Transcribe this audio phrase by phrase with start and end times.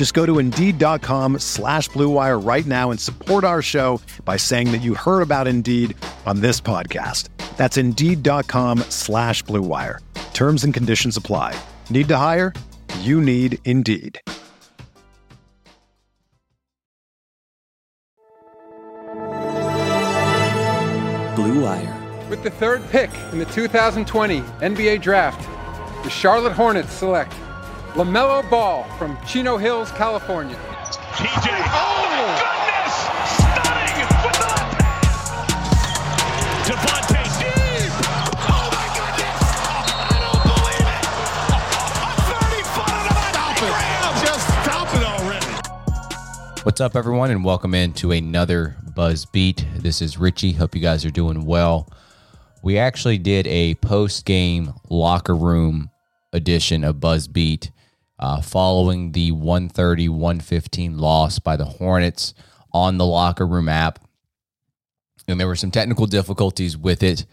[0.00, 4.78] Just go to Indeed.com slash BlueWire right now and support our show by saying that
[4.78, 7.28] you heard about Indeed on this podcast.
[7.58, 9.98] That's Indeed.com slash BlueWire.
[10.32, 11.54] Terms and conditions apply.
[11.90, 12.54] Need to hire?
[13.00, 14.18] You need Indeed.
[21.36, 22.26] Blue Wire.
[22.30, 25.38] With the third pick in the 2020 NBA Draft,
[26.02, 27.34] the Charlotte Hornets select
[27.94, 30.54] LaMelo Ball from Chino Hills, California.
[30.54, 31.50] TJ.
[31.50, 32.94] Oh, oh, my goodness!
[33.34, 35.10] Stunning with the left hand.
[36.70, 37.90] Devonte deep.
[38.46, 39.38] Oh, my goodness!
[40.06, 41.02] I don't believe it.
[41.50, 46.62] A 30 footer to Just stop it already.
[46.62, 49.66] What's up, everyone, and welcome into another Buzz Beat.
[49.74, 50.52] This is Richie.
[50.52, 51.88] Hope you guys are doing well.
[52.62, 55.90] We actually did a post game locker room
[56.32, 57.72] edition of Buzz Beat
[58.20, 62.34] uh, following the 130 115 loss by the Hornets
[62.72, 63.98] on the locker room app.
[65.26, 67.24] And there were some technical difficulties with it.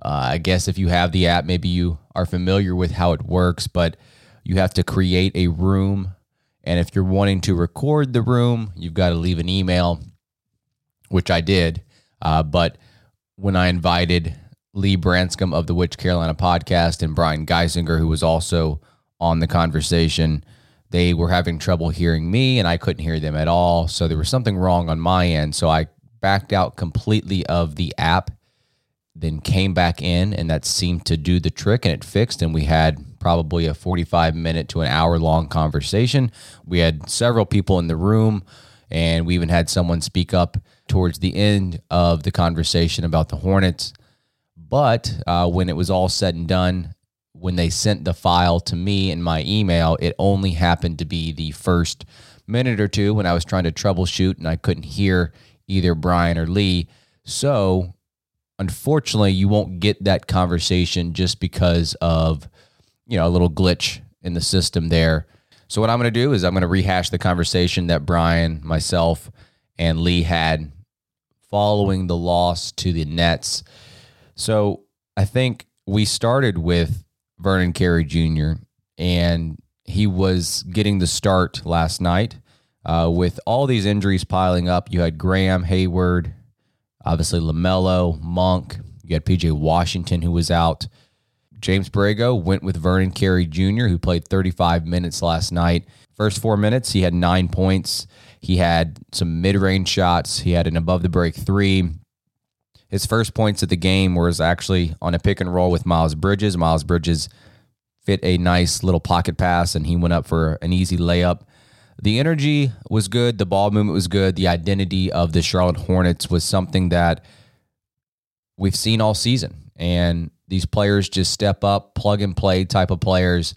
[0.00, 3.22] Uh, I guess if you have the app, maybe you are familiar with how it
[3.22, 3.96] works, but
[4.44, 6.14] you have to create a room.
[6.62, 10.00] And if you're wanting to record the room, you've got to leave an email,
[11.08, 11.82] which I did.
[12.22, 12.78] Uh, but
[13.34, 14.36] when I invited
[14.72, 18.80] Lee Branscombe of the Which Carolina podcast and Brian Geisinger, who was also
[19.20, 20.44] on the conversation.
[20.90, 23.88] They were having trouble hearing me and I couldn't hear them at all.
[23.88, 25.54] So there was something wrong on my end.
[25.54, 25.86] So I
[26.20, 28.30] backed out completely of the app,
[29.14, 32.42] then came back in, and that seemed to do the trick and it fixed.
[32.42, 36.30] And we had probably a 45 minute to an hour long conversation.
[36.64, 38.44] We had several people in the room,
[38.90, 40.56] and we even had someone speak up
[40.86, 43.92] towards the end of the conversation about the Hornets.
[44.56, 46.94] But uh, when it was all said and done,
[47.40, 51.32] when they sent the file to me in my email, it only happened to be
[51.32, 52.04] the first
[52.46, 55.32] minute or two when I was trying to troubleshoot and I couldn't hear
[55.66, 56.88] either Brian or Lee.
[57.24, 57.94] So,
[58.58, 62.48] unfortunately, you won't get that conversation just because of,
[63.06, 65.26] you know, a little glitch in the system there.
[65.68, 68.60] So, what I'm going to do is I'm going to rehash the conversation that Brian,
[68.64, 69.30] myself,
[69.78, 70.72] and Lee had
[71.50, 73.62] following the loss to the Nets.
[74.34, 74.84] So,
[75.16, 77.04] I think we started with
[77.38, 78.52] Vernon Carey Jr.,
[78.96, 82.38] and he was getting the start last night.
[82.84, 86.34] Uh, with all these injuries piling up, you had Graham, Hayward,
[87.04, 88.78] obviously LaMelo, Monk.
[89.04, 90.86] You had PJ Washington, who was out.
[91.60, 95.86] James Borrego went with Vernon Carey Jr., who played 35 minutes last night.
[96.14, 98.06] First four minutes, he had nine points.
[98.40, 100.40] He had some mid range shots.
[100.40, 101.90] He had an above the break three.
[102.88, 106.14] His first points of the game was actually on a pick and roll with Miles
[106.14, 106.56] Bridges.
[106.56, 107.28] Miles Bridges
[108.04, 111.42] fit a nice little pocket pass and he went up for an easy layup.
[112.00, 116.30] The energy was good, the ball movement was good, the identity of the Charlotte Hornets
[116.30, 117.24] was something that
[118.56, 119.70] we've seen all season.
[119.76, 123.54] And these players just step up, plug and play type of players.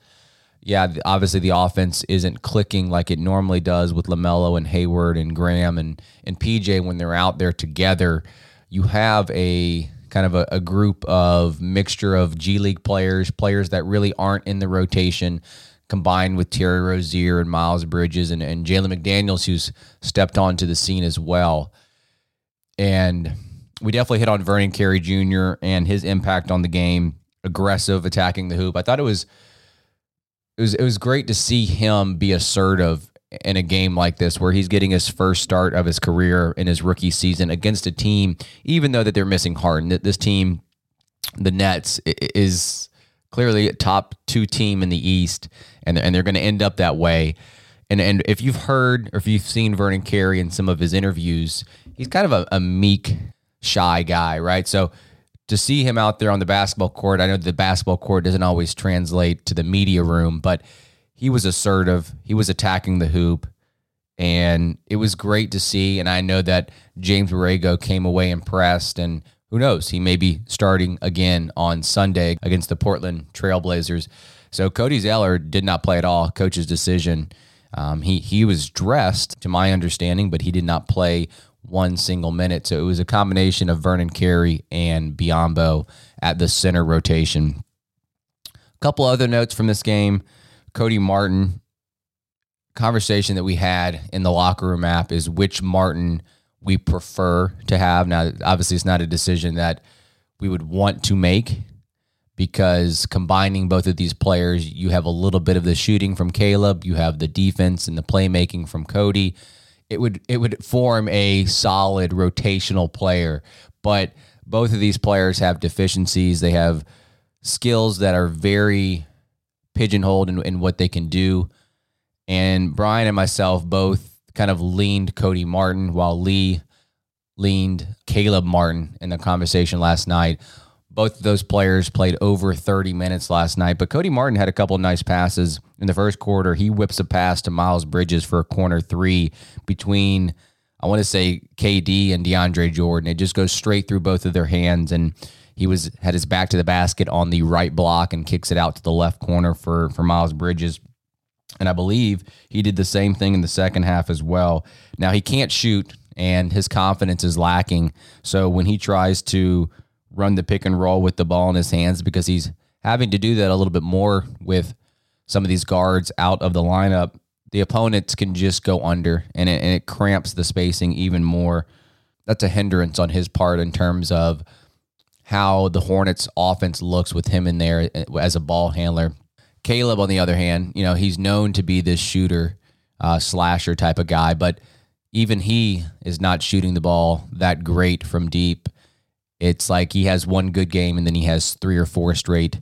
[0.60, 5.34] Yeah, obviously the offense isn't clicking like it normally does with LaMelo and Hayward and
[5.36, 8.24] Graham and and PJ when they're out there together
[8.72, 13.70] you have a kind of a, a, group of mixture of G League players, players
[13.70, 15.42] that really aren't in the rotation,
[15.90, 19.72] combined with Terry Rozier and Miles Bridges and, and Jalen McDaniels, who's
[20.02, 21.74] stepped onto the scene as well.
[22.78, 23.34] And
[23.82, 25.54] we definitely hit on Vernon Carey Jr.
[25.62, 28.78] and his impact on the game, aggressive, attacking the hoop.
[28.78, 29.26] I thought it was
[30.58, 33.11] it was it was great to see him be assertive
[33.46, 36.68] in a game like this where he's getting his first start of his career in
[36.68, 39.90] his rookie season against a team, even though that they're missing Harden.
[39.90, 40.62] That this team,
[41.38, 42.90] the Nets, is
[43.32, 45.48] clearly a top two team in the East,
[45.84, 47.36] and and they're going to end up that way.
[47.90, 50.94] And and if you've heard or if you've seen Vernon Carey in some of his
[50.94, 51.64] interviews,
[51.96, 53.18] he's kind of a, a meek,
[53.62, 54.68] shy guy, right?
[54.68, 54.92] So
[55.48, 58.44] to see him out there on the basketball court, I know the basketball court doesn't
[58.44, 60.62] always translate to the media room, but
[61.22, 62.14] he was assertive.
[62.24, 63.46] He was attacking the hoop,
[64.18, 66.00] and it was great to see.
[66.00, 69.22] And I know that James Borrego came away impressed, and
[69.52, 74.08] who knows, he may be starting again on Sunday against the Portland Trailblazers.
[74.52, 76.32] So Cody Zeller did not play at all.
[76.32, 77.32] Coach's decision.
[77.76, 81.28] Um, he he was dressed, to my understanding, but he did not play
[81.62, 82.66] one single minute.
[82.66, 85.88] So it was a combination of Vernon Carey and Biyombo
[86.20, 87.64] at the center rotation.
[88.48, 90.24] A couple other notes from this game.
[90.74, 91.62] Cody Martin
[92.76, 96.22] conversation that we had in the locker room app is which Martin
[96.62, 98.08] we prefer to have.
[98.08, 99.84] Now, obviously, it's not a decision that
[100.40, 101.60] we would want to make
[102.36, 106.32] because combining both of these players, you have a little bit of the shooting from
[106.32, 109.36] Caleb, you have the defense and the playmaking from Cody.
[109.90, 113.44] It would it would form a solid rotational player,
[113.84, 114.14] but
[114.46, 116.40] both of these players have deficiencies.
[116.40, 116.86] They have
[117.42, 119.06] skills that are very
[119.74, 121.50] pigeonholed in, in what they can do.
[122.28, 126.62] And Brian and myself both kind of leaned Cody Martin while Lee
[127.38, 130.40] leaned Caleb Martin in the conversation last night.
[130.90, 134.54] Both of those players played over 30 minutes last night, but Cody Martin had a
[134.54, 136.54] couple of nice passes in the first quarter.
[136.54, 139.32] He whips a pass to Miles Bridges for a corner three
[139.66, 140.34] between,
[140.82, 143.10] I want to say, KD and DeAndre Jordan.
[143.10, 145.14] It just goes straight through both of their hands, and
[145.56, 148.58] he was had his back to the basket on the right block and kicks it
[148.58, 150.80] out to the left corner for for Miles Bridges.
[151.60, 154.66] And I believe he did the same thing in the second half as well.
[154.98, 157.94] Now he can't shoot and his confidence is lacking.
[158.24, 159.70] So when he tries to
[160.12, 162.52] run the pick and roll with the ball in his hands because he's
[162.84, 164.74] having to do that a little bit more with
[165.26, 167.16] some of these guards out of the lineup,
[167.52, 171.66] the opponents can just go under and it, and it cramps the spacing even more.
[172.26, 174.44] That's a hindrance on his part in terms of
[175.32, 177.90] how the Hornets offense looks with him in there
[178.20, 179.14] as a ball handler.
[179.64, 182.58] Caleb, on the other hand, you know, he's known to be this shooter,
[183.00, 184.60] uh, slasher type of guy, but
[185.14, 188.68] even he is not shooting the ball that great from deep.
[189.40, 192.60] It's like he has one good game and then he has three or four straight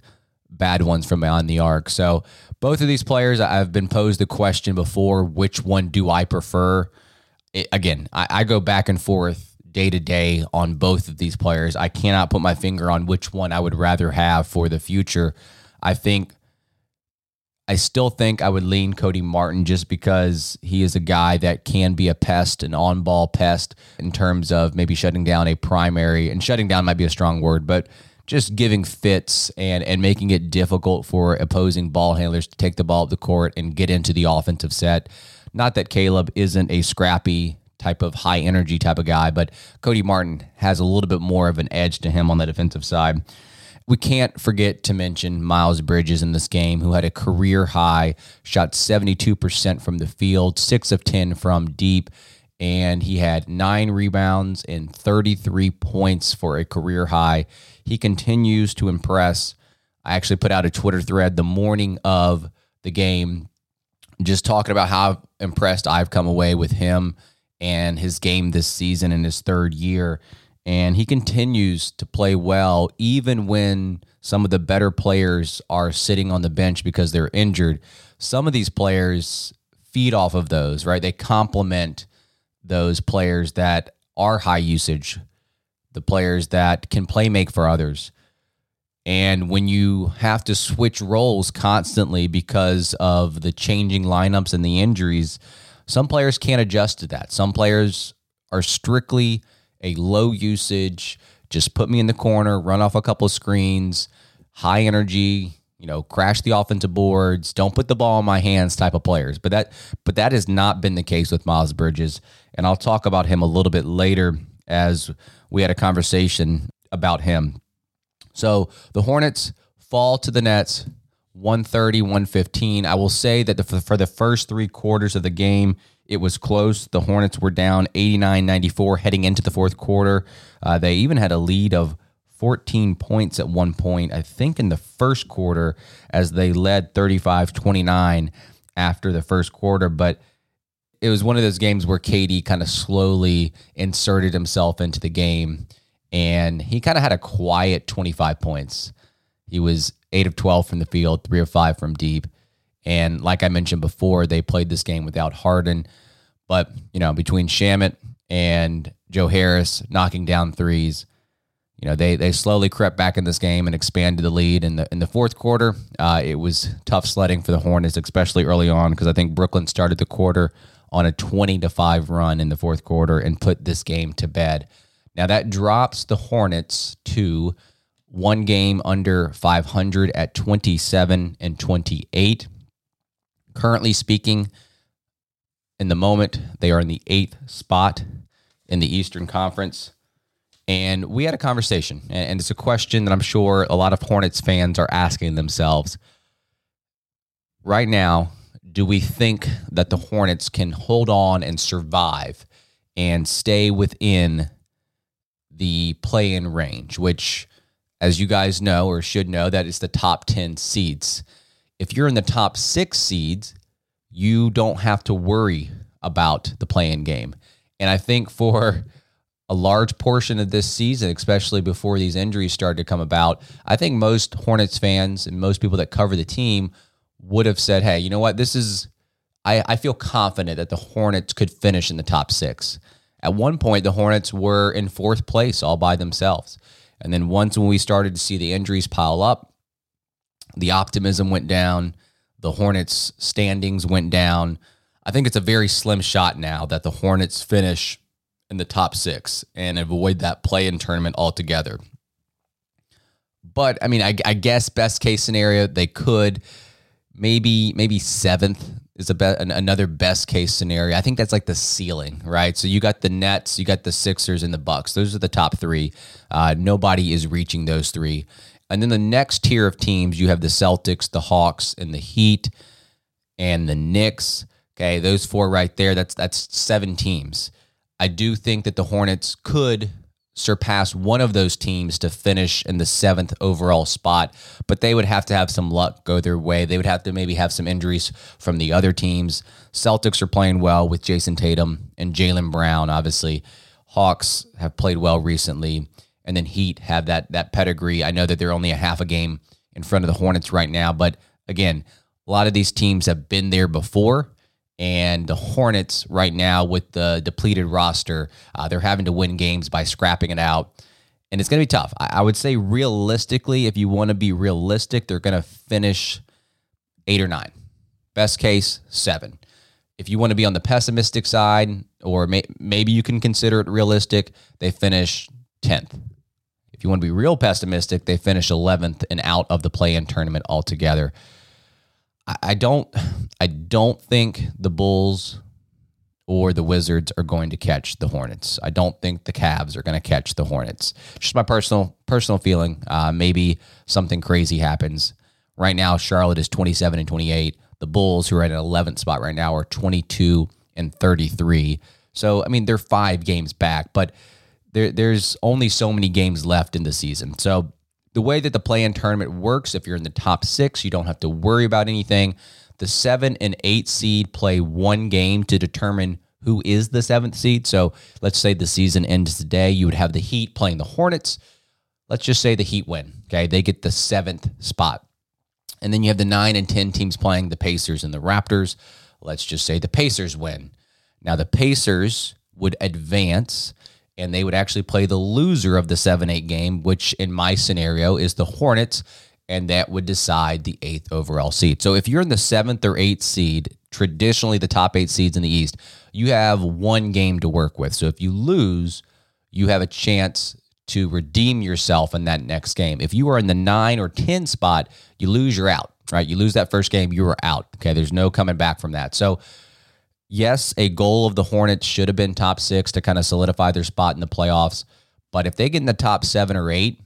[0.48, 1.90] bad ones from beyond the arc.
[1.90, 2.24] So
[2.60, 6.90] both of these players, I've been posed the question before: which one do I prefer?
[7.52, 11.36] It, again, I, I go back and forth day to day on both of these
[11.36, 11.76] players.
[11.76, 15.34] I cannot put my finger on which one I would rather have for the future.
[15.82, 16.34] I think
[17.70, 21.66] I still think I would lean Cody Martin just because he is a guy that
[21.66, 25.54] can be a pest, an on ball pest in terms of maybe shutting down a
[25.54, 26.32] primary.
[26.32, 27.88] And shutting down might be a strong word, but
[28.26, 32.84] just giving fits and, and making it difficult for opposing ball handlers to take the
[32.84, 35.08] ball up the court and get into the offensive set.
[35.54, 40.04] Not that Caleb isn't a scrappy type of high energy type of guy, but Cody
[40.04, 43.24] Martin has a little bit more of an edge to him on the defensive side.
[43.88, 48.14] We can't forget to mention Miles Bridges in this game, who had a career high,
[48.44, 52.12] shot 72% from the field, six of 10 from deep,
[52.60, 57.48] and he had nine rebounds and 33 points for a career high.
[57.84, 59.56] He continues to impress.
[60.06, 62.52] I actually put out a Twitter thread the morning of
[62.84, 63.50] the game,
[64.22, 67.16] just talking about how impressed I've come away with him
[67.62, 70.20] and his game this season in his third year
[70.66, 76.32] and he continues to play well even when some of the better players are sitting
[76.32, 77.80] on the bench because they're injured.
[78.18, 79.54] Some of these players
[79.92, 81.02] feed off of those, right?
[81.02, 82.06] They complement
[82.64, 85.20] those players that are high usage,
[85.94, 88.12] the players that can play make for others.
[89.06, 94.82] And when you have to switch roles constantly because of the changing lineups and the
[94.82, 95.40] injuries,
[95.90, 97.32] some players can't adjust to that.
[97.32, 98.14] Some players
[98.52, 99.42] are strictly
[99.84, 101.20] a low usage,
[101.50, 104.08] just put me in the corner, run off a couple of screens,
[104.52, 108.76] high energy, you know, crash the offensive boards, don't put the ball in my hands
[108.76, 109.40] type of players.
[109.40, 109.72] But that
[110.06, 112.22] but that has not been the case with Miles Bridges.
[112.54, 115.10] And I'll talk about him a little bit later as
[115.50, 117.62] we had a conversation about him.
[118.34, 120.86] So the Hornets fall to the Nets
[121.40, 122.86] 130, 115.
[122.86, 126.38] I will say that the, for the first three quarters of the game, it was
[126.38, 126.88] close.
[126.88, 130.26] The Hornets were down 89 94 heading into the fourth quarter.
[130.62, 131.96] Uh, they even had a lead of
[132.38, 135.76] 14 points at one point, I think in the first quarter,
[136.10, 138.32] as they led 35 29
[138.78, 139.90] after the first quarter.
[139.90, 140.20] But
[141.02, 145.10] it was one of those games where KD kind of slowly inserted himself into the
[145.10, 145.68] game
[146.12, 148.94] and he kind of had a quiet 25 points.
[149.48, 152.28] He was 8 of 12 from the field, 3 of 5 from deep.
[152.86, 155.86] And like I mentioned before, they played this game without Harden.
[156.48, 157.96] But, you know, between Shamet
[158.30, 161.06] and Joe Harris knocking down threes,
[161.82, 164.76] you know they they slowly crept back in this game and expanded the lead in
[164.76, 165.76] the in the fourth quarter.
[165.98, 169.66] Uh, it was tough sledding for the Hornets, especially early on, because I think Brooklyn
[169.66, 170.52] started the quarter
[170.92, 174.28] on a twenty to five run in the fourth quarter and put this game to
[174.28, 174.68] bed.
[175.16, 177.56] Now that drops the Hornets to
[178.10, 182.48] one game under 500 at 27 and 28.
[183.54, 184.52] Currently speaking,
[185.80, 188.04] in the moment, they are in the eighth spot
[188.68, 189.94] in the Eastern Conference.
[190.68, 194.04] And we had a conversation, and it's a question that I'm sure a lot of
[194.04, 195.98] Hornets fans are asking themselves.
[197.64, 198.34] Right now,
[198.72, 202.46] do we think that the Hornets can hold on and survive
[202.96, 204.52] and stay within
[205.50, 207.48] the play in range, which,
[208.02, 211.24] as you guys know or should know, that is the top 10 seeds.
[211.80, 213.54] If you're in the top six seeds,
[214.12, 215.70] you don't have to worry
[216.02, 217.36] about the play in game.
[217.80, 218.86] And I think for
[219.50, 223.76] a large portion of this season, especially before these injuries started to come about, I
[223.76, 226.72] think most Hornets fans and most people that cover the team
[227.22, 228.38] would have said, hey, you know what?
[228.38, 228.88] This is,
[229.44, 232.80] I, I feel confident that the Hornets could finish in the top six.
[233.22, 236.58] At one point, the Hornets were in fourth place all by themselves.
[237.02, 239.54] And then once when we started to see the injuries pile up,
[240.56, 241.96] the optimism went down,
[242.40, 244.60] the Hornets' standings went down.
[245.04, 248.00] I think it's a very slim shot now that the Hornets finish
[248.50, 251.80] in the top six and avoid that play in tournament altogether.
[253.44, 256.42] But I mean, I, I guess best case scenario, they could
[257.20, 260.98] maybe maybe seventh is a be- another best case scenario.
[260.98, 262.58] I think that's like the ceiling, right?
[262.58, 264.94] So you got the Nets, you got the Sixers, and the Bucks.
[264.94, 265.94] Those are the top three.
[266.30, 268.26] Uh, nobody is reaching those three.
[268.70, 271.98] And then the next tier of teams, you have the Celtics, the Hawks, and the
[272.00, 272.50] Heat,
[273.38, 274.46] and the Knicks.
[274.76, 275.96] Okay, those four right there.
[275.96, 277.52] That's that's seven teams.
[278.00, 279.90] I do think that the Hornets could
[280.40, 284.34] surpass one of those teams to finish in the seventh overall spot,
[284.68, 286.66] but they would have to have some luck go their way.
[286.66, 289.44] They would have to maybe have some injuries from the other teams.
[289.72, 293.44] Celtics are playing well with Jayson Tatum and Jaylen Brown, obviously.
[293.88, 295.88] Hawks have played well recently,
[296.24, 298.04] and then Heat have that that pedigree.
[298.04, 299.42] I know that they're only a half a game
[299.74, 301.18] in front of the Hornets right now, but
[301.48, 301.84] again,
[302.28, 304.32] a lot of these teams have been there before
[304.80, 309.68] and the Hornets right now with the depleted roster, uh, they're having to win games
[309.68, 310.72] by scrapping it out.
[311.32, 311.94] And it's going to be tough.
[312.00, 316.22] I, I would say realistically, if you want to be realistic, they're going to finish
[317.06, 317.52] eight or nine.
[318.16, 319.38] Best case, seven.
[319.98, 323.60] If you want to be on the pessimistic side, or may, maybe you can consider
[323.60, 325.28] it realistic, they finish
[325.62, 326.00] 10th.
[326.72, 329.96] If you want to be real pessimistic, they finish 11th and out of the play
[329.96, 331.12] in tournament altogether.
[332.42, 332.88] I don't
[333.42, 335.42] I don't think the Bulls
[336.28, 338.60] or the Wizards are going to catch the Hornets.
[338.62, 340.94] I don't think the Cavs are going to catch the Hornets.
[341.20, 342.84] Just my personal personal feeling.
[342.88, 343.58] Uh, maybe
[343.88, 345.14] something crazy happens.
[345.58, 347.58] Right now, Charlotte is 27 and 28.
[347.80, 351.80] The Bulls, who are at an 11th spot right now, are 22 and 33.
[352.14, 354.14] So, I mean, they're five games back, but
[354.72, 357.38] there, there's only so many games left in the season.
[357.40, 357.74] So
[358.14, 360.92] the way that the play in tournament works, if you're in the top six, you
[360.92, 362.36] don't have to worry about anything.
[362.78, 367.68] The seven and eight seed play one game to determine who is the seventh seed.
[367.68, 369.72] So let's say the season ends today.
[369.72, 371.38] You would have the Heat playing the Hornets.
[372.08, 373.24] Let's just say the Heat win.
[373.28, 373.48] Okay.
[373.48, 375.06] They get the seventh spot.
[375.82, 378.76] And then you have the nine and 10 teams playing the Pacers and the Raptors.
[379.22, 380.72] Let's just say the Pacers win.
[381.22, 383.74] Now, the Pacers would advance
[384.20, 387.56] and they would actually play the loser of the 7 8 game, which in my
[387.56, 389.04] scenario is the Hornets,
[389.50, 391.82] and that would decide the eighth overall seed.
[391.82, 395.42] So if you're in the seventh or eighth seed, traditionally the top eight seeds in
[395.42, 395.76] the East,
[396.14, 397.94] you have one game to work with.
[397.94, 399.02] So if you lose,
[399.50, 400.56] you have a chance
[400.88, 403.02] to redeem yourself in that next game.
[403.02, 406.28] If you are in the nine or 10 spot, you lose, you're out, right?
[406.28, 407.68] You lose that first game, you are out.
[407.78, 407.94] Okay.
[407.94, 409.16] There's no coming back from that.
[409.16, 409.40] So
[410.30, 413.72] yes, a goal of the Hornets should have been top six to kind of solidify
[413.72, 414.86] their spot in the playoffs.
[415.32, 417.02] But if they get in the top seven or eight,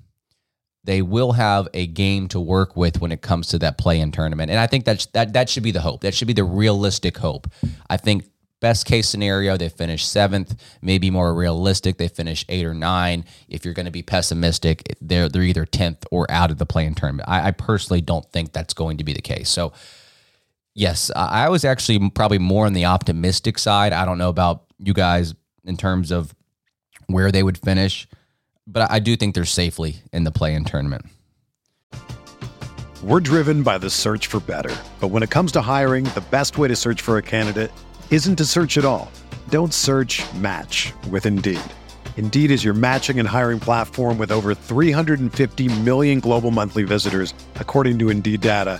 [0.83, 4.11] they will have a game to work with when it comes to that play in
[4.11, 4.51] tournament.
[4.51, 6.01] And I think that's, that that should be the hope.
[6.01, 7.47] That should be the realistic hope.
[7.89, 8.25] I think
[8.59, 10.55] best case scenario, they finish seventh.
[10.81, 13.23] Maybe more realistic, they finish eight or nine.
[13.47, 16.85] If you're going to be pessimistic, they're they're either tenth or out of the play
[16.85, 17.29] in tournament.
[17.29, 19.49] I, I personally don't think that's going to be the case.
[19.49, 19.71] So
[20.75, 23.93] Yes, I was actually probably more on the optimistic side.
[23.93, 26.33] I don't know about you guys in terms of
[27.07, 28.07] where they would finish,
[28.65, 31.05] but I do think they're safely in the play in tournament.
[33.03, 34.73] We're driven by the search for better.
[34.99, 37.71] But when it comes to hiring, the best way to search for a candidate
[38.09, 39.11] isn't to search at all.
[39.49, 41.59] Don't search match with Indeed.
[42.15, 47.99] Indeed is your matching and hiring platform with over 350 million global monthly visitors, according
[47.99, 48.79] to Indeed data,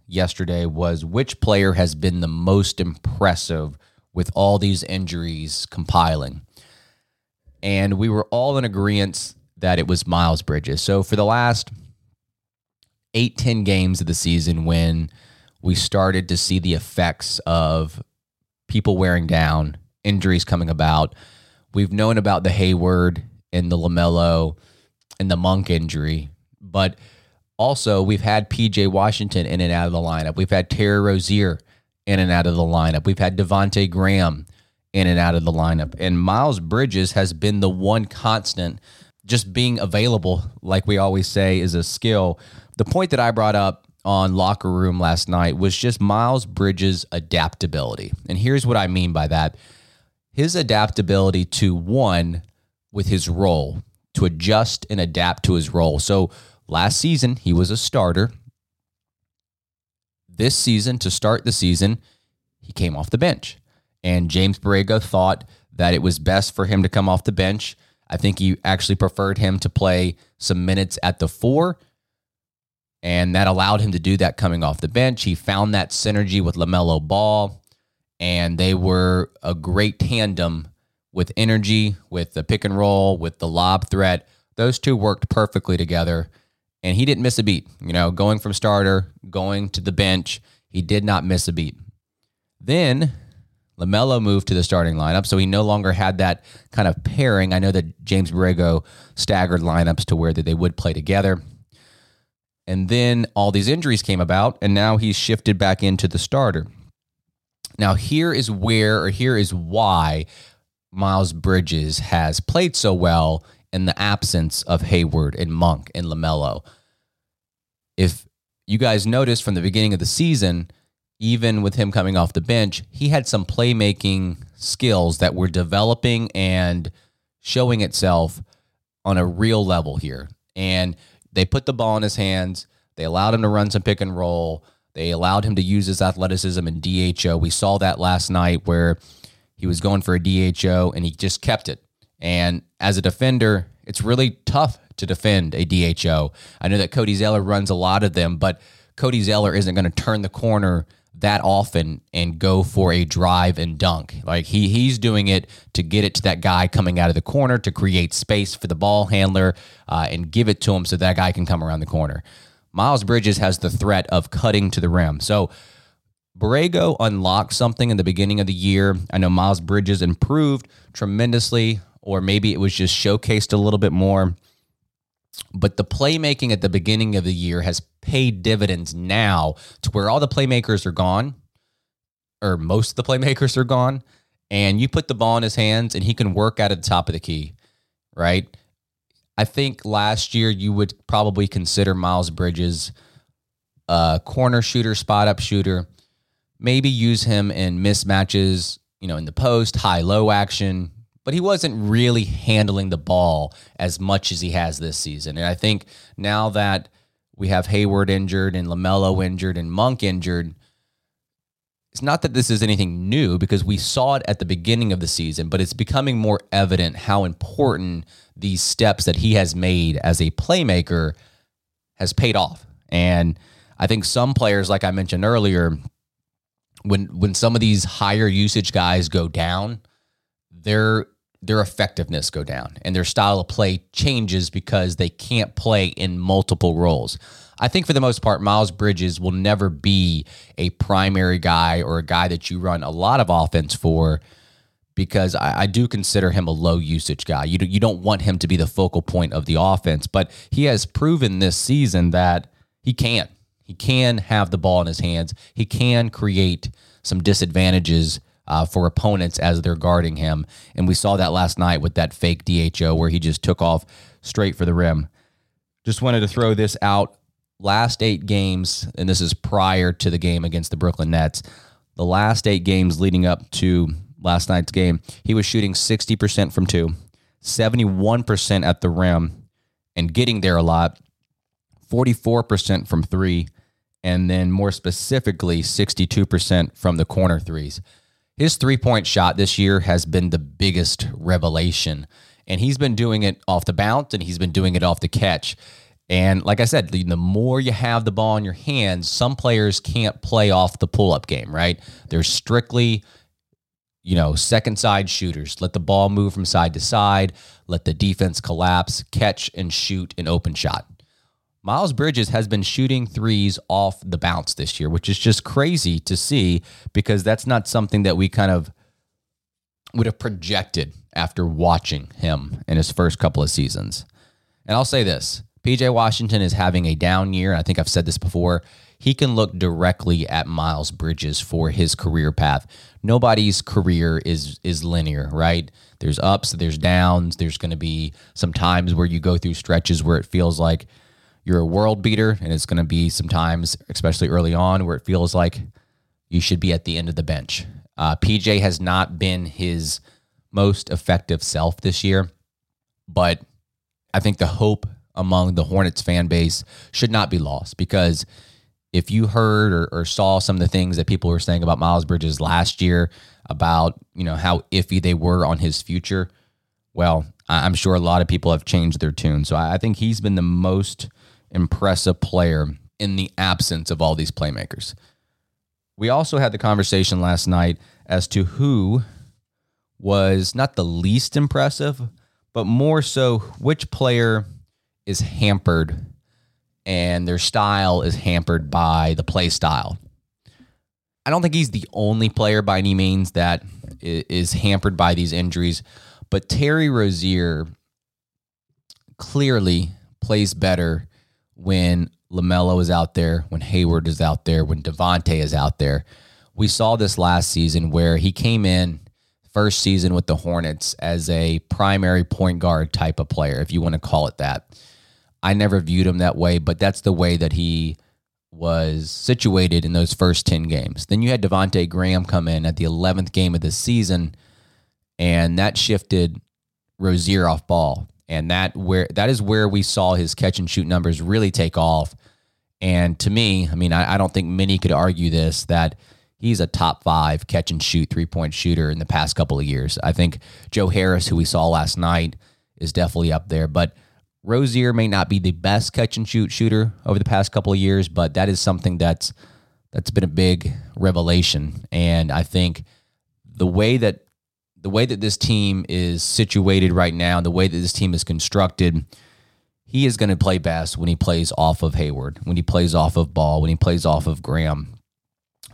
[0.11, 3.77] yesterday was which player has been the most impressive
[4.13, 6.41] with all these injuries compiling.
[7.63, 10.81] And we were all in agreement that it was Miles Bridges.
[10.81, 11.69] So for the last
[13.13, 15.09] eight, 10 games of the season when
[15.61, 18.01] we started to see the effects of
[18.67, 21.15] people wearing down, injuries coming about,
[21.73, 24.57] we've known about the Hayward and the LaMelo
[25.19, 26.97] and the Monk injury but
[27.61, 30.35] also, we've had PJ Washington in and out of the lineup.
[30.35, 31.59] We've had Terry Rozier
[32.07, 33.05] in and out of the lineup.
[33.05, 34.47] We've had Devonte Graham
[34.93, 35.93] in and out of the lineup.
[35.99, 38.79] And Miles Bridges has been the one constant,
[39.27, 42.39] just being available, like we always say, is a skill.
[42.77, 47.05] The point that I brought up on Locker Room last night was just Miles Bridges'
[47.11, 48.11] adaptability.
[48.27, 49.55] And here's what I mean by that
[50.33, 52.41] his adaptability to one,
[52.91, 53.83] with his role,
[54.15, 55.99] to adjust and adapt to his role.
[55.99, 56.31] So,
[56.71, 58.31] Last season, he was a starter.
[60.29, 61.99] This season, to start the season,
[62.61, 63.57] he came off the bench.
[64.05, 65.43] And James Borrego thought
[65.73, 67.75] that it was best for him to come off the bench.
[68.09, 71.77] I think he actually preferred him to play some minutes at the four.
[73.03, 75.23] And that allowed him to do that coming off the bench.
[75.23, 77.61] He found that synergy with LaMelo Ball,
[78.17, 80.69] and they were a great tandem
[81.11, 84.25] with energy, with the pick and roll, with the lob threat.
[84.55, 86.29] Those two worked perfectly together
[86.83, 87.67] and he didn't miss a beat.
[87.79, 91.75] You know, going from starter, going to the bench, he did not miss a beat.
[92.59, 93.11] Then
[93.79, 97.53] LaMelo moved to the starting lineup, so he no longer had that kind of pairing.
[97.53, 101.41] I know that James Borrego staggered lineups to where that they would play together.
[102.67, 106.67] And then all these injuries came about, and now he's shifted back into the starter.
[107.79, 110.25] Now, here is where, or here is why
[110.91, 116.65] Miles Bridges has played so well in the absence of Hayward and Monk and LaMelo.
[117.97, 118.25] If
[118.67, 120.69] you guys noticed from the beginning of the season,
[121.19, 126.29] even with him coming off the bench, he had some playmaking skills that were developing
[126.33, 126.91] and
[127.39, 128.41] showing itself
[129.05, 130.29] on a real level here.
[130.55, 130.95] And
[131.31, 132.67] they put the ball in his hands.
[132.95, 134.63] They allowed him to run some pick and roll.
[134.93, 137.37] They allowed him to use his athleticism in DHO.
[137.37, 138.97] We saw that last night where
[139.55, 141.83] he was going for a DHO and he just kept it.
[142.21, 146.31] And as a defender, it's really tough to defend a DHO.
[146.61, 148.61] I know that Cody Zeller runs a lot of them, but
[148.95, 153.59] Cody Zeller isn't going to turn the corner that often and go for a drive
[153.59, 154.15] and dunk.
[154.23, 157.21] Like he he's doing it to get it to that guy coming out of the
[157.21, 159.55] corner to create space for the ball handler
[159.87, 162.23] uh, and give it to him so that guy can come around the corner.
[162.71, 165.19] Miles Bridges has the threat of cutting to the rim.
[165.19, 165.49] So
[166.37, 168.95] Borrego unlocked something in the beginning of the year.
[169.11, 173.91] I know Miles Bridges improved tremendously or maybe it was just showcased a little bit
[173.91, 174.35] more.
[175.53, 180.09] But the playmaking at the beginning of the year has paid dividends now to where
[180.09, 181.35] all the playmakers are gone,
[182.41, 184.03] or most of the playmakers are gone,
[184.49, 186.89] and you put the ball in his hands and he can work out at the
[186.89, 187.53] top of the key,
[188.15, 188.45] right?
[189.37, 192.91] I think last year you would probably consider Miles Bridges
[193.87, 195.87] a corner shooter, spot up shooter.
[196.59, 200.91] Maybe use him in mismatches, you know, in the post, high low action,
[201.23, 205.37] but he wasn't really handling the ball as much as he has this season.
[205.37, 205.85] And I think
[206.17, 206.89] now that
[207.35, 210.55] we have Hayward injured and LaMelo injured and Monk injured,
[211.91, 214.99] it's not that this is anything new because we saw it at the beginning of
[214.99, 218.05] the season, but it's becoming more evident how important
[218.35, 221.13] these steps that he has made as a playmaker
[221.95, 222.65] has paid off.
[222.89, 223.37] And
[223.77, 225.77] I think some players, like I mentioned earlier,
[226.83, 229.81] when when some of these higher usage guys go down,
[230.49, 231.07] they're
[231.41, 236.19] their effectiveness go down and their style of play changes because they can't play in
[236.19, 237.17] multiple roles.
[237.59, 240.25] I think for the most part, Miles Bridges will never be
[240.57, 244.19] a primary guy or a guy that you run a lot of offense for
[244.95, 247.45] because I, I, do consider him a low usage guy.
[247.45, 250.29] You, do, you don't want him to be the focal point of the offense, but
[250.49, 252.51] he has proven this season that
[252.81, 253.29] he can.
[253.63, 255.33] He can have the ball in his hands.
[255.53, 256.71] He can create
[257.03, 260.45] some disadvantages uh, for opponents as they're guarding him.
[260.75, 263.85] And we saw that last night with that fake DHO where he just took off
[264.21, 265.07] straight for the rim.
[265.83, 267.17] Just wanted to throw this out
[267.59, 271.43] last eight games, and this is prior to the game against the Brooklyn Nets,
[271.95, 273.89] the last eight games leading up to
[274.21, 276.89] last night's game, he was shooting 60% from two,
[277.41, 279.47] 71% at the rim,
[279.95, 280.99] and getting there a lot,
[281.91, 283.47] 44% from three,
[284.03, 287.81] and then more specifically, 62% from the corner threes.
[288.37, 292.07] His three point shot this year has been the biggest revelation,
[292.47, 295.07] and he's been doing it off the bounce and he's been doing it off the
[295.07, 295.55] catch.
[296.09, 299.79] And like I said, the, more you have the ball in your hands, some players
[299.79, 301.79] can't play off the pull up game, right?
[302.09, 303.05] They're strictly,
[304.03, 305.61] you know, second side shooters.
[305.61, 307.31] Let the ball move from side to side,
[307.67, 310.85] let the defense collapse, catch and shoot an open shot.
[311.63, 315.99] Miles Bridges has been shooting threes off the bounce this year, which is just crazy
[315.99, 318.71] to see because that's not something that we kind of
[319.93, 324.05] would have projected after watching him in his first couple of seasons.
[324.65, 327.53] And I'll say this PJ Washington is having a down year.
[327.53, 328.63] I think I've said this before.
[328.97, 332.65] He can look directly at Miles Bridges for his career path.
[333.03, 335.69] Nobody's career is is linear, right?
[335.99, 337.35] There's ups, there's downs.
[337.35, 340.87] There's going to be some times where you go through stretches where it feels like
[341.43, 345.05] you're a world beater, and it's going to be sometimes, especially early on, where it
[345.05, 345.61] feels like
[346.29, 347.65] you should be at the end of the bench.
[347.97, 349.99] Uh, PJ has not been his
[350.51, 352.29] most effective self this year,
[353.07, 353.41] but
[354.13, 358.25] I think the hope among the Hornets fan base should not be lost because
[358.93, 361.79] if you heard or, or, saw some of the things that people were saying about
[361.79, 363.09] Miles Bridges last year
[363.49, 366.29] about you know how iffy they were on his future,
[366.93, 369.45] well, I'm sure a lot of people have changed their tune.
[369.45, 371.09] So I think he's been the most
[371.51, 372.67] impressive player
[372.99, 374.93] in the absence of all these playmakers.
[375.97, 379.03] We also had the conversation last night as to who
[379.99, 382.01] was not the least impressive,
[382.53, 384.45] but more so which player
[385.05, 386.05] is hampered
[386.85, 389.97] and their style is hampered by the play style.
[391.25, 393.63] I don't think he's the only player by any means that
[394.01, 395.83] is hampered by these injuries,
[396.31, 397.67] but Terry Rozier
[399.17, 401.07] clearly plays better
[401.61, 406.05] when LaMelo is out there, when Hayward is out there, when Devonte is out there.
[406.55, 408.99] We saw this last season where he came in
[409.53, 413.81] first season with the Hornets as a primary point guard type of player, if you
[413.81, 414.79] want to call it that.
[415.43, 417.97] I never viewed him that way, but that's the way that he
[418.51, 421.05] was situated in those first 10 games.
[421.07, 424.35] Then you had Devonte Graham come in at the 11th game of the season,
[425.17, 426.39] and that shifted
[426.99, 428.07] Rozier off ball.
[428.31, 431.77] And that where that is where we saw his catch and shoot numbers really take
[431.77, 432.15] off.
[432.79, 435.95] And to me, I mean, I, I don't think many could argue this that
[436.37, 439.65] he's a top five catch and shoot three point shooter in the past couple of
[439.65, 439.99] years.
[440.01, 440.39] I think
[440.71, 442.37] Joe Harris, who we saw last night,
[442.79, 443.67] is definitely up there.
[443.67, 443.97] But
[444.43, 447.79] Rozier may not be the best catch and shoot shooter over the past couple of
[447.79, 449.33] years, but that is something that's
[449.91, 451.85] that's been a big revelation.
[451.91, 452.85] And I think
[453.45, 454.25] the way that
[454.81, 458.23] the way that this team is situated right now, the way that this team is
[458.23, 459.05] constructed,
[459.85, 462.95] he is going to play best when he plays off of Hayward, when he plays
[462.95, 464.95] off of Ball, when he plays off of Graham.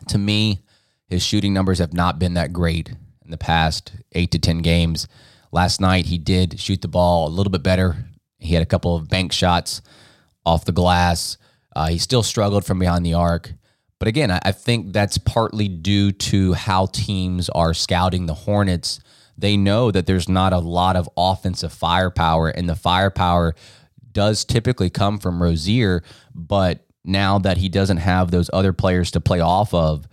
[0.10, 0.64] To me,
[1.08, 2.90] his shooting numbers have not been that great
[3.24, 5.08] in the past eight to 10 games.
[5.52, 8.08] Last night, he did shoot the ball a little bit better
[8.40, 9.82] he had a couple of bank shots
[10.46, 11.38] off the glass.
[11.76, 13.54] Uh, he still struggled from behind the arc.
[14.00, 19.00] But again, I, think that's partly due to how teams are scouting the Hornets.
[19.38, 23.56] They know that there's not a lot of offensive firepower, and the firepower
[24.12, 26.04] does typically come from Rozier.
[26.36, 30.08] But now that he doesn't have those other players to play off of,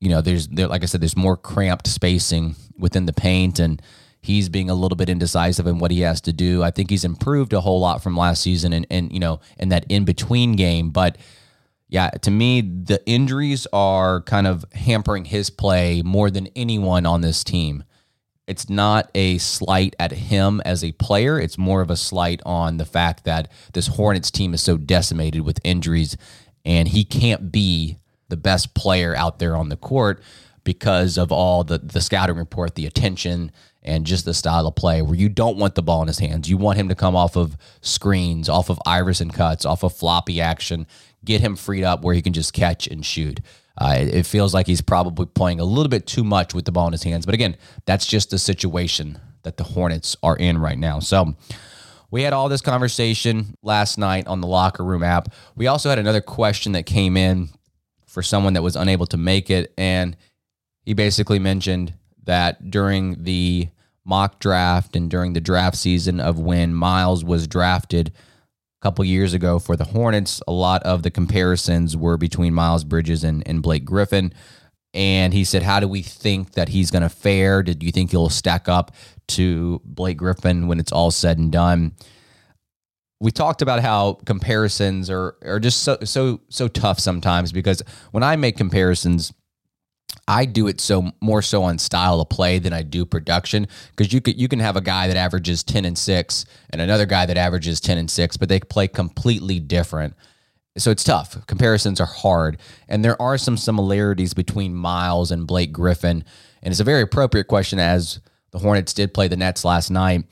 [0.00, 3.80] you know, there's there, like I said, there's more cramped spacing within the paint, and
[4.20, 6.62] he's being a little bit indecisive in what he has to do.
[6.62, 9.68] I think he's improved a whole lot from last season and, and you know, in
[9.68, 10.90] that in between game.
[10.90, 11.18] But
[11.90, 17.20] yeah, to me, the injuries are kind of hampering his play more than anyone on
[17.20, 17.82] this team.
[18.46, 21.38] It's not a slight at him as a player.
[21.38, 25.42] It's more of a slight on the fact that this Hornets team is so decimated
[25.42, 26.16] with injuries
[26.64, 27.98] and he can't be
[28.28, 30.22] the best player out there on the court
[30.64, 35.02] because of all the the scouting report, the attention, and just the style of play
[35.02, 36.48] where you don't want the ball in his hands.
[36.48, 40.40] You want him to come off of screens, off of Iverson cuts, off of floppy
[40.40, 40.86] action,
[41.24, 43.40] get him freed up where he can just catch and shoot.
[43.78, 46.72] Uh, it, it feels like he's probably playing a little bit too much with the
[46.72, 47.24] ball in his hands.
[47.24, 51.00] But again, that's just the situation that the Hornets are in right now.
[51.00, 51.34] So
[52.10, 55.32] we had all this conversation last night on the locker room app.
[55.56, 57.48] We also had another question that came in
[58.06, 59.72] for someone that was unable to make it.
[59.78, 60.16] And
[60.82, 63.68] he basically mentioned that during the
[64.04, 69.34] mock draft and during the draft season of when Miles was drafted a couple years
[69.34, 73.62] ago for the Hornets, a lot of the comparisons were between Miles Bridges and, and
[73.62, 74.32] Blake Griffin.
[74.92, 77.62] And he said, How do we think that he's going to fare?
[77.62, 78.94] Did you think he'll stack up
[79.28, 81.92] to Blake Griffin when it's all said and done?
[83.20, 88.22] We talked about how comparisons are are just so so so tough sometimes because when
[88.22, 89.32] I make comparisons,
[90.26, 94.12] I do it so more so on style of play than I do production because
[94.12, 97.26] you could you can have a guy that averages 10 and 6 and another guy
[97.26, 100.14] that averages 10 and 6 but they play completely different.
[100.78, 101.46] So it's tough.
[101.46, 106.24] Comparisons are hard and there are some similarities between Miles and Blake Griffin
[106.62, 108.20] and it's a very appropriate question as
[108.52, 110.24] the Hornets did play the Nets last night.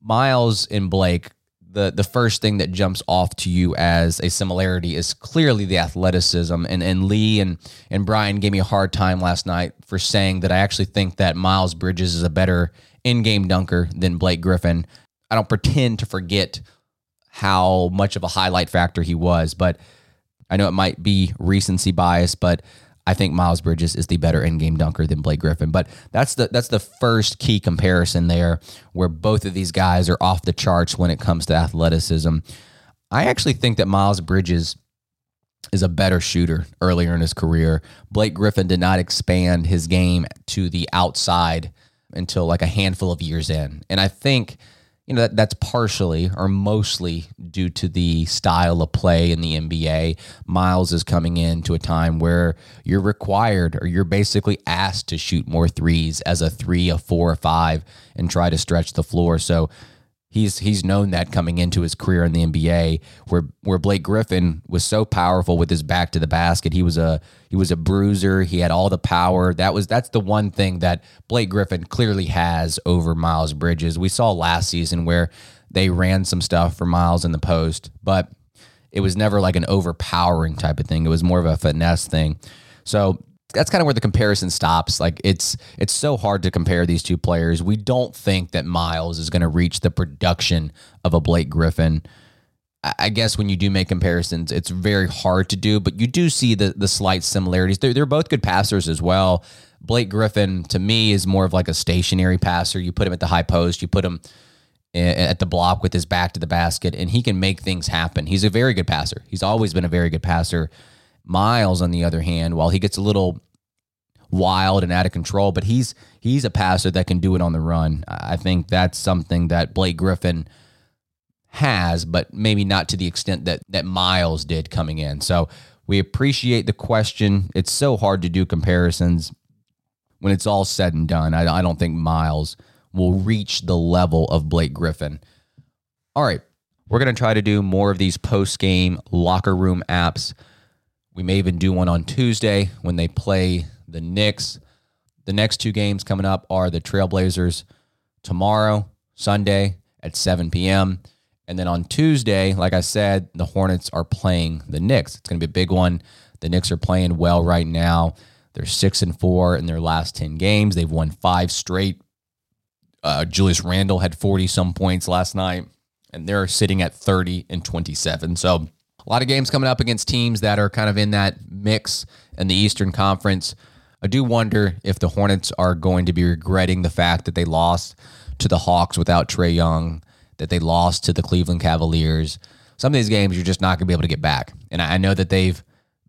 [0.00, 1.28] Miles and Blake
[1.72, 5.78] the the first thing that jumps off to you as a similarity is clearly the
[5.78, 6.66] athleticism.
[6.68, 7.58] And and Lee and
[7.90, 11.16] and Brian gave me a hard time last night for saying that I actually think
[11.16, 12.72] that Miles Bridges is a better
[13.04, 14.86] in-game dunker than Blake Griffin.
[15.30, 16.60] I don't pretend to forget
[17.30, 19.78] how much of a highlight factor he was, but
[20.50, 22.62] I know it might be recency bias, but
[23.06, 25.70] I think Miles Bridges is the better in-game dunker than Blake Griffin.
[25.70, 28.60] But that's the that's the first key comparison there,
[28.92, 32.38] where both of these guys are off the charts when it comes to athleticism.
[33.10, 34.76] I actually think that Miles Bridges
[35.72, 37.82] is a better shooter earlier in his career.
[38.10, 41.72] Blake Griffin did not expand his game to the outside
[42.12, 43.82] until like a handful of years in.
[43.88, 44.56] And I think
[45.12, 49.58] you know that, that's partially or mostly due to the style of play in the
[49.60, 50.16] NBA.
[50.46, 55.46] Miles is coming into a time where you're required or you're basically asked to shoot
[55.46, 57.84] more threes as a three, a four, a five,
[58.16, 59.38] and try to stretch the floor.
[59.38, 59.68] So
[60.32, 64.62] he's he's known that coming into his career in the NBA, where where Blake Griffin
[64.66, 66.72] was so powerful with his back to the basket.
[66.72, 68.42] He was a he was a bruiser.
[68.42, 69.52] He had all the power.
[69.52, 73.98] That was that's the one thing that Blake Griffin clearly has over Miles Bridges.
[73.98, 75.30] We saw last season where
[75.70, 78.30] they ran some stuff for Miles in the post, but
[78.90, 81.04] it was never like an overpowering type of thing.
[81.04, 82.38] It was more of a finesse thing.
[82.84, 85.00] So that's kind of where the comparison stops.
[85.00, 87.62] Like it's it's so hard to compare these two players.
[87.62, 90.72] We don't think that Miles is going to reach the production
[91.04, 92.02] of a Blake Griffin.
[92.98, 96.28] I guess when you do make comparisons, it's very hard to do, but you do
[96.28, 97.78] see the the slight similarities.
[97.78, 99.44] They're, they're both good passers as well.
[99.80, 102.80] Blake Griffin, to me, is more of like a stationary passer.
[102.80, 104.20] You put him at the high post, you put him
[104.94, 107.60] eh, eh, at the block with his back to the basket, and he can make
[107.60, 108.26] things happen.
[108.26, 109.22] He's a very good passer.
[109.28, 110.70] He's always been a very good passer.
[111.24, 113.40] Miles, on the other hand, while he gets a little
[114.30, 117.52] wild and out of control, but he's he's a passer that can do it on
[117.52, 118.04] the run.
[118.08, 120.48] I think that's something that Blake Griffin
[121.48, 125.20] has, but maybe not to the extent that that Miles did coming in.
[125.20, 125.48] So
[125.86, 127.50] we appreciate the question.
[127.54, 129.32] It's so hard to do comparisons
[130.20, 131.34] when it's all said and done.
[131.34, 132.56] I, I don't think Miles
[132.92, 135.20] will reach the level of Blake Griffin.
[136.14, 136.40] All right,
[136.88, 140.34] we're going to try to do more of these post game locker room apps.
[141.14, 144.58] We may even do one on Tuesday when they play the Knicks.
[145.24, 147.64] The next two games coming up are the Trailblazers
[148.22, 151.00] tomorrow, Sunday at 7 p.m.
[151.46, 155.16] And then on Tuesday, like I said, the Hornets are playing the Knicks.
[155.16, 156.02] It's going to be a big one.
[156.40, 158.14] The Knicks are playing well right now.
[158.54, 160.74] They're six and four in their last 10 games.
[160.74, 162.00] They've won five straight.
[163.02, 165.66] Uh, Julius Randle had 40 some points last night,
[166.12, 168.36] and they're sitting at 30 and 27.
[168.36, 168.68] So
[169.06, 172.06] a lot of games coming up against teams that are kind of in that mix
[172.38, 173.54] in the Eastern Conference.
[174.02, 177.44] I do wonder if the Hornets are going to be regretting the fact that they
[177.44, 177.94] lost
[178.38, 180.02] to the Hawks without Trae Young,
[180.38, 182.38] that they lost to the Cleveland Cavaliers.
[182.76, 184.52] Some of these games you're just not going to be able to get back.
[184.70, 185.62] And I know that they've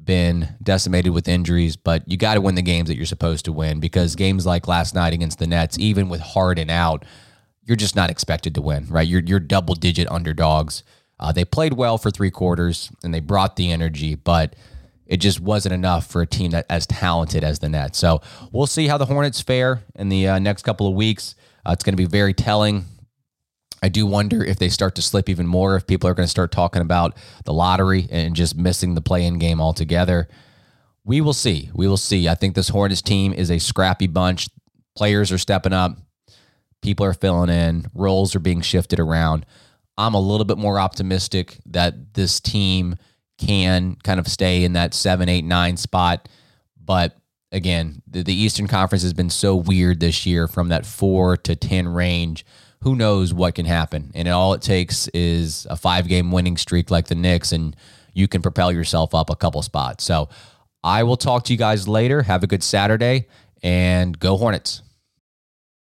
[0.04, 3.54] been decimated with injuries, but you got to win the games that you're supposed to
[3.54, 7.06] win because games like last night against the Nets, even with Harden out,
[7.64, 9.08] you're just not expected to win, right?
[9.08, 10.84] You're, you're double digit underdogs.
[11.20, 14.56] Uh, they played well for three quarters and they brought the energy, but
[15.06, 17.98] it just wasn't enough for a team that as talented as the Nets.
[17.98, 18.22] So
[18.52, 21.36] we'll see how the Hornets fare in the uh, next couple of weeks.
[21.66, 22.86] Uh, it's going to be very telling.
[23.82, 26.32] I do wonder if they start to slip even more, if people are going to
[26.32, 30.28] start talking about the lottery and just missing the play in game altogether.
[31.04, 31.70] we will see.
[31.74, 32.30] We will see.
[32.30, 34.48] I think this Hornets team is a scrappy bunch.
[34.96, 35.98] Players are stepping up.
[36.82, 37.88] People are filling in.
[37.94, 39.46] Roles are being shifted around.
[39.98, 42.96] I'm a little bit more optimistic that this team
[43.38, 46.30] can kind of stay in that seven, eight, nine spot.
[46.84, 47.16] But
[47.52, 51.56] again, the, the Eastern Conference has been so weird this year from that four to
[51.56, 52.46] 10 range.
[52.82, 54.12] Who knows what can happen?
[54.14, 57.76] And all it takes is a five game winning streak like the Knicks, and
[58.14, 60.04] you can propel yourself up a couple spots.
[60.04, 60.30] So
[60.84, 62.24] I will talk to you guys later.
[62.24, 63.28] Have a good Saturday
[63.62, 64.82] and go Hornets.